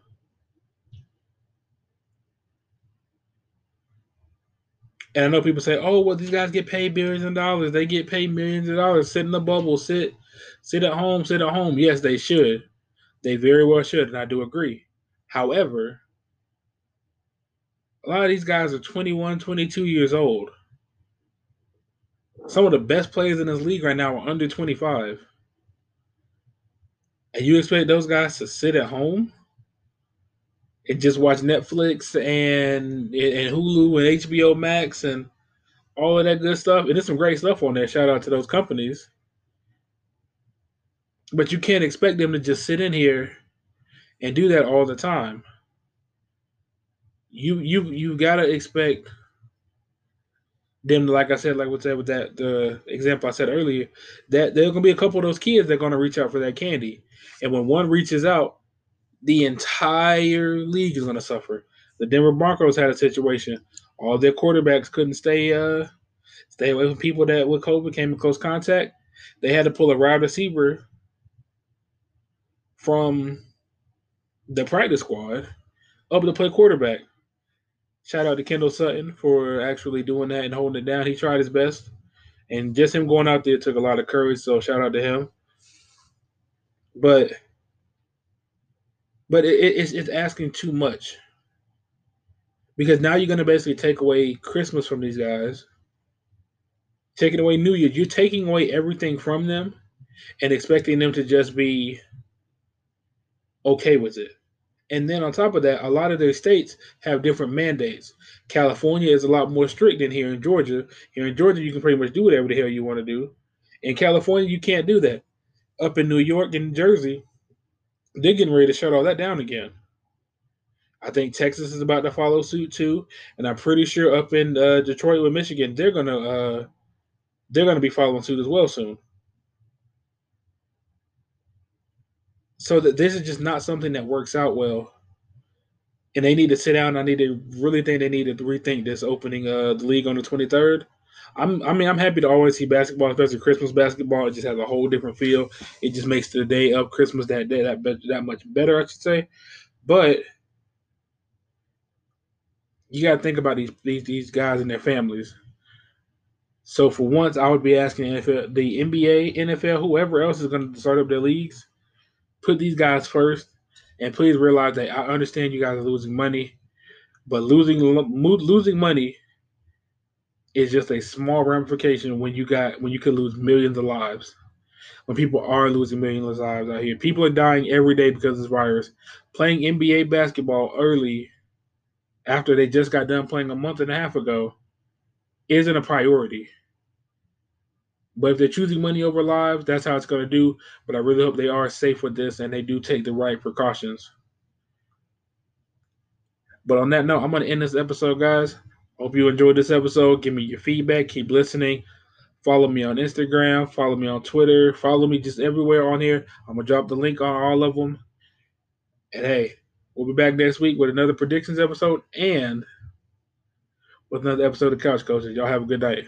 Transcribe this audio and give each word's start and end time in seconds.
And 5.16 5.26
I 5.26 5.28
know 5.30 5.42
people 5.42 5.62
say, 5.62 5.78
"Oh, 5.78 6.02
well, 6.02 6.16
these 6.16 6.30
guys 6.30 6.52
get 6.52 6.68
paid 6.68 6.94
billions 6.94 7.24
of 7.24 7.34
dollars. 7.34 7.72
They 7.72 7.86
get 7.86 8.08
paid 8.08 8.34
millions 8.34 8.70
of 8.70 8.76
dollars. 8.76 9.12
Sit 9.12 9.26
in 9.26 9.32
the 9.32 9.40
bubble. 9.40 9.78
Sit, 9.78 10.14
sit 10.62 10.84
at 10.84 10.94
home. 10.94 11.26
Sit 11.26 11.42
at 11.42 11.50
home." 11.50 11.80
Yes, 11.80 12.02
they 12.02 12.18
should. 12.18 12.64
They 13.24 13.36
very 13.36 13.66
well 13.66 13.82
should, 13.84 14.10
and 14.10 14.18
I 14.18 14.26
do 14.26 14.44
agree. 14.44 14.86
However, 15.26 16.02
a 18.06 18.10
lot 18.10 18.24
of 18.24 18.30
these 18.30 18.44
guys 18.44 18.74
are 18.74 18.80
21, 18.80 19.40
22 19.40 19.86
years 19.86 20.14
old. 20.14 20.52
Some 22.48 22.66
of 22.66 22.72
the 22.72 22.80
best 22.80 23.12
players 23.12 23.40
in 23.40 23.48
this 23.48 23.62
league 23.62 23.84
right 23.84 23.98
now 23.98 24.18
are 24.18 24.30
under 24.30 24.48
25. 24.48 25.20
And 27.38 27.46
you 27.46 27.60
expect 27.60 27.88
those 27.88 28.08
guys 28.08 28.40
to 28.40 28.48
sit 28.48 28.76
at 28.76 28.88
home 28.88 29.32
and 30.90 31.00
just 31.00 31.20
watch 31.20 31.38
Netflix 31.40 32.16
and 32.16 33.14
and 33.14 33.56
Hulu 33.56 34.00
and 34.00 34.24
HBO 34.24 34.58
Max 34.58 35.04
and 35.04 35.30
all 35.96 36.18
of 36.18 36.26
that 36.26 36.42
good 36.42 36.58
stuff. 36.58 36.88
And 36.88 36.96
there's 36.96 37.06
some 37.06 37.16
great 37.16 37.38
stuff 37.38 37.62
on 37.62 37.76
there. 37.76 37.88
Shout 37.88 38.10
out 38.10 38.24
to 38.24 38.32
those 38.32 38.48
companies. 38.48 39.12
But 41.32 41.52
you 41.52 41.60
can't 41.60 41.84
expect 41.84 42.18
them 42.18 42.34
to 42.34 42.40
just 42.40 42.66
sit 42.66 42.82
in 42.82 42.92
here 42.92 43.38
and 44.20 44.36
do 44.36 44.48
that 44.48 44.66
all 44.66 44.88
the 44.88 44.96
time. 44.96 45.44
You 47.30 47.60
you 47.60 47.84
you 47.84 48.18
gotta 48.18 48.52
expect 48.52 49.10
them 50.84 51.06
to, 51.06 51.12
like 51.12 51.30
I 51.30 51.36
said, 51.36 51.56
like 51.56 51.70
what 51.70 51.84
said 51.84 51.98
with 51.98 52.08
that 52.08 52.36
the 52.36 52.82
example 52.88 53.30
I 53.30 53.32
said 53.32 53.50
earlier, 53.50 53.90
that 54.30 54.56
there's 54.56 54.70
gonna 54.70 54.82
be 54.82 54.90
a 54.90 54.96
couple 54.96 55.20
of 55.20 55.24
those 55.26 55.38
kids 55.38 55.68
that 55.68 55.76
are 55.76 55.78
gonna 55.78 56.00
reach 56.00 56.18
out 56.18 56.32
for 56.32 56.40
that 56.40 56.56
candy. 56.56 57.04
And 57.42 57.52
when 57.52 57.68
one 57.68 57.90
reaches 57.90 58.26
out, 58.26 58.58
the 59.24 59.46
entire 59.46 60.58
league 60.60 60.98
is 60.98 61.06
gonna 61.06 61.22
suffer. 61.22 61.66
The 62.00 62.06
Denver 62.06 62.32
Broncos 62.32 62.76
had 62.76 62.90
a 62.90 62.98
situation. 62.98 63.60
All 63.98 64.18
their 64.18 64.32
quarterbacks 64.32 64.92
couldn't 64.92 65.16
stay 65.16 65.54
uh 65.54 65.88
stay 66.50 66.70
away 66.72 66.88
from 66.88 66.98
people 66.98 67.26
that 67.26 67.48
with 67.48 67.64
COVID 67.64 67.94
came 67.94 68.14
in 68.14 68.20
close 68.20 68.38
contact. 68.38 68.94
They 69.42 69.54
had 69.54 69.66
to 69.66 69.72
pull 69.72 69.92
a 69.92 69.98
wide 69.98 70.22
receiver 70.22 70.88
from 72.76 73.44
the 74.48 74.66
practice 74.66 75.02
squad 75.02 75.50
up 76.12 76.24
to 76.24 76.34
play 76.34 76.50
quarterback. 76.50 77.00
Shout 78.04 78.26
out 78.26 78.38
to 78.38 78.44
Kendall 78.44 78.70
Sutton 78.70 79.14
for 79.14 79.60
actually 79.60 80.04
doing 80.04 80.30
that 80.30 80.46
and 80.46 80.54
holding 80.54 80.82
it 80.82 80.86
down. 80.86 81.06
He 81.06 81.16
tried 81.16 81.40
his 81.40 81.50
best. 81.50 81.90
And 82.50 82.74
just 82.74 82.96
him 82.96 83.08
going 83.08 83.28
out 83.28 83.44
there 83.44 83.58
took 83.58 83.76
a 83.76 83.82
lot 83.82 84.00
of 84.00 84.08
courage, 84.08 84.40
so 84.40 84.62
shout 84.62 84.82
out 84.82 84.94
to 84.94 85.02
him. 85.02 85.30
But 87.00 87.34
but 89.30 89.46
it, 89.46 89.60
it's, 89.60 89.92
it's 89.92 90.10
asking 90.10 90.52
too 90.52 90.72
much. 90.72 91.18
Because 92.76 93.00
now 93.00 93.16
you're 93.16 93.28
going 93.28 93.40
to 93.40 93.46
basically 93.46 93.76
take 93.76 94.02
away 94.02 94.36
Christmas 94.36 94.88
from 94.88 95.02
these 95.02 95.18
guys, 95.18 95.66
taking 97.16 97.40
away 97.40 97.58
New 97.58 97.74
Year. 97.74 97.90
You're 97.90 98.06
taking 98.06 98.48
away 98.48 98.72
everything 98.72 99.18
from 99.18 99.48
them 99.48 99.74
and 100.42 100.54
expecting 100.54 101.00
them 101.00 101.12
to 101.14 101.24
just 101.24 101.56
be 101.56 102.00
okay 103.66 103.98
with 103.98 104.18
it. 104.18 104.32
And 104.90 105.10
then 105.10 105.24
on 105.24 105.34
top 105.34 105.56
of 105.56 105.64
that, 105.64 105.86
a 105.86 105.90
lot 105.90 106.12
of 106.12 106.20
their 106.20 106.32
states 106.32 106.78
have 107.02 107.22
different 107.22 107.52
mandates. 107.52 108.14
California 108.48 109.12
is 109.12 109.26
a 109.26 109.32
lot 109.32 109.52
more 109.52 109.68
strict 109.68 110.00
than 110.00 110.12
here 110.12 110.34
in 110.34 110.42
Georgia. 110.42 110.88
Here 111.12 111.28
in 111.28 111.36
Georgia, 111.36 111.62
you 111.62 111.74
can 111.74 111.82
pretty 111.82 111.98
much 111.98 112.14
do 112.14 112.24
whatever 112.24 112.48
the 112.48 112.56
hell 112.56 112.70
you 112.70 112.86
want 112.86 113.00
to 113.00 113.04
do. 113.04 113.32
In 113.84 113.96
California, 113.96 114.50
you 114.50 114.62
can't 114.62 114.88
do 114.88 115.02
that. 115.02 115.24
Up 115.80 115.98
in 115.98 116.10
New 116.10 116.18
York 116.18 116.56
and 116.56 116.76
Jersey, 116.76 117.24
they're 118.16 118.34
getting 118.34 118.54
ready 118.54 118.68
to 118.68 118.74
shut 118.74 118.94
all 118.94 119.04
that 119.04 119.18
down 119.18 119.40
again. 119.40 119.72
I 121.02 121.12
think 121.12 121.34
Texas 121.34 121.74
is 121.74 121.82
about 121.82 122.02
to 122.02 122.12
follow 122.12 122.42
suit 122.42 122.72
too, 122.72 123.08
and 123.38 123.48
I'm 123.48 123.56
pretty 123.56 123.86
sure 123.86 124.16
up 124.16 124.34
in 124.34 124.58
uh, 124.58 124.82
Detroit 124.82 125.22
with 125.22 125.34
Michigan, 125.34 125.76
they're 125.76 125.92
gonna 125.92 126.20
uh, 126.20 126.66
they're 127.50 127.66
gonna 127.66 127.80
be 127.80 127.90
following 127.90 128.24
suit 128.24 128.40
as 128.40 128.48
well 128.48 128.68
soon. 128.68 128.98
So 132.58 132.80
that 132.80 132.98
this 132.98 133.14
is 133.14 133.22
just 133.22 133.40
not 133.40 133.62
something 133.62 133.94
that 133.94 134.06
works 134.06 134.36
out 134.36 134.58
well, 134.58 134.94
and 136.16 136.26
they 136.26 136.34
need 136.34 136.50
to 136.50 136.58
sit 136.58 136.74
down. 136.74 136.98
I 136.98 137.04
need 137.04 137.20
to 137.20 137.40
really 137.58 137.84
think 137.84 138.00
they 138.00 138.10
need 138.10 138.36
to 138.36 138.44
rethink 138.44 138.84
this 138.84 139.04
opening 139.04 139.48
uh, 139.48 139.76
the 139.76 139.86
league 139.86 140.08
on 140.08 140.16
the 140.16 140.22
23rd. 140.24 140.86
I'm, 141.36 141.62
I 141.64 141.74
mean, 141.74 141.88
I'm 141.88 141.98
happy 141.98 142.22
to 142.22 142.30
always 142.30 142.58
see 142.58 142.66
basketball, 142.66 143.12
especially 143.12 143.40
Christmas 143.40 143.72
basketball. 143.72 144.28
It 144.28 144.32
just 144.32 144.48
has 144.48 144.58
a 144.58 144.66
whole 144.66 144.88
different 144.88 145.18
feel. 145.18 145.50
It 145.82 145.94
just 145.94 146.08
makes 146.08 146.30
the 146.30 146.44
day 146.46 146.74
of 146.74 146.90
Christmas 146.90 147.28
that 147.28 147.48
day 147.48 147.62
that 147.62 147.84
that 148.08 148.26
much 148.26 148.42
better, 148.54 148.82
I 148.82 148.86
should 148.86 149.02
say. 149.02 149.30
But 149.86 150.20
you 152.90 153.04
got 153.04 153.18
to 153.18 153.24
think 153.24 153.38
about 153.38 153.58
these, 153.58 153.72
these 153.84 154.04
these 154.04 154.32
guys 154.32 154.62
and 154.62 154.70
their 154.70 154.80
families. 154.80 155.36
So 156.64 156.90
for 156.90 157.08
once, 157.08 157.38
I 157.38 157.48
would 157.48 157.64
be 157.64 157.78
asking 157.78 158.12
NFL, 158.12 158.54
the 158.54 158.82
NBA, 158.82 159.38
NFL, 159.38 159.80
whoever 159.80 160.22
else 160.22 160.42
is 160.42 160.48
going 160.48 160.74
to 160.74 160.80
start 160.80 161.00
up 161.00 161.08
their 161.08 161.22
leagues, 161.22 161.66
put 162.42 162.60
these 162.60 162.76
guys 162.76 163.08
first, 163.08 163.48
and 164.02 164.14
please 164.14 164.36
realize 164.36 164.76
that 164.76 164.90
I 164.90 165.06
understand 165.08 165.54
you 165.54 165.62
guys 165.62 165.78
are 165.78 165.84
losing 165.84 166.14
money, 166.14 166.56
but 167.26 167.44
losing 167.44 167.80
losing 167.80 168.78
money 168.78 169.16
is 170.58 170.72
just 170.72 170.90
a 170.90 171.00
small 171.00 171.44
ramification 171.44 172.18
when 172.18 172.34
you 172.34 172.44
got 172.44 172.82
when 172.82 172.92
you 172.92 173.00
could 173.00 173.14
lose 173.14 173.36
millions 173.36 173.78
of 173.78 173.84
lives. 173.84 174.36
When 175.06 175.16
people 175.16 175.40
are 175.40 175.70
losing 175.70 176.00
millions 176.00 176.26
of 176.26 176.38
lives 176.40 176.68
out 176.68 176.84
here, 176.84 176.98
people 176.98 177.24
are 177.24 177.30
dying 177.30 177.70
every 177.70 177.94
day 177.94 178.10
because 178.10 178.32
of 178.32 178.38
this 178.40 178.48
virus. 178.48 178.90
Playing 179.36 179.62
NBA 179.62 180.10
basketball 180.10 180.74
early 180.76 181.30
after 182.26 182.56
they 182.56 182.66
just 182.66 182.92
got 182.92 183.08
done 183.08 183.28
playing 183.28 183.52
a 183.52 183.56
month 183.56 183.82
and 183.82 183.92
a 183.92 183.96
half 183.96 184.16
ago 184.16 184.56
isn't 185.48 185.78
a 185.78 185.82
priority. 185.82 186.50
But 188.16 188.32
if 188.32 188.38
they're 188.40 188.48
choosing 188.48 188.82
money 188.82 189.04
over 189.04 189.22
lives, 189.22 189.64
that's 189.64 189.86
how 189.86 189.96
it's 189.96 190.08
going 190.08 190.24
to 190.24 190.28
do. 190.28 190.58
But 190.88 190.96
I 190.96 191.00
really 191.00 191.24
hope 191.24 191.38
they 191.38 191.50
are 191.50 191.70
safe 191.70 192.02
with 192.02 192.16
this 192.16 192.40
and 192.40 192.52
they 192.52 192.64
do 192.64 192.80
take 192.80 193.04
the 193.04 193.14
right 193.14 193.40
precautions. 193.40 194.12
But 196.66 196.80
on 196.80 196.90
that 196.90 197.06
note, 197.06 197.22
I'm 197.22 197.30
going 197.30 197.44
to 197.44 197.50
end 197.50 197.62
this 197.62 197.76
episode, 197.76 198.16
guys. 198.20 198.56
Hope 199.00 199.16
you 199.16 199.28
enjoyed 199.28 199.56
this 199.56 199.72
episode. 199.72 200.22
Give 200.24 200.34
me 200.34 200.44
your 200.44 200.60
feedback. 200.60 201.08
Keep 201.08 201.32
listening. 201.32 201.84
Follow 202.44 202.68
me 202.68 202.84
on 202.84 202.96
Instagram. 202.96 203.72
Follow 203.72 203.96
me 203.96 204.08
on 204.08 204.24
Twitter. 204.24 204.74
Follow 204.74 205.08
me 205.08 205.20
just 205.20 205.40
everywhere 205.40 205.90
on 205.92 206.02
here. 206.02 206.26
I'm 206.48 206.56
going 206.56 206.66
to 206.66 206.74
drop 206.74 206.88
the 206.88 206.96
link 206.96 207.22
on 207.22 207.36
all 207.36 207.64
of 207.64 207.76
them. 207.76 208.00
And 209.14 209.26
hey, 209.26 209.54
We'll 209.98 210.06
be 210.06 210.14
back 210.14 210.36
next 210.36 210.60
week 210.60 210.78
with 210.78 210.92
another 210.92 211.16
predictions 211.16 211.60
episode 211.60 212.02
and 212.14 212.64
with 214.12 214.22
another 214.22 214.46
episode 214.46 214.72
of 214.72 214.80
Couch 214.80 215.04
Coaches. 215.04 215.36
Y'all 215.36 215.48
have 215.48 215.64
a 215.64 215.66
good 215.66 215.82
night. 215.82 216.08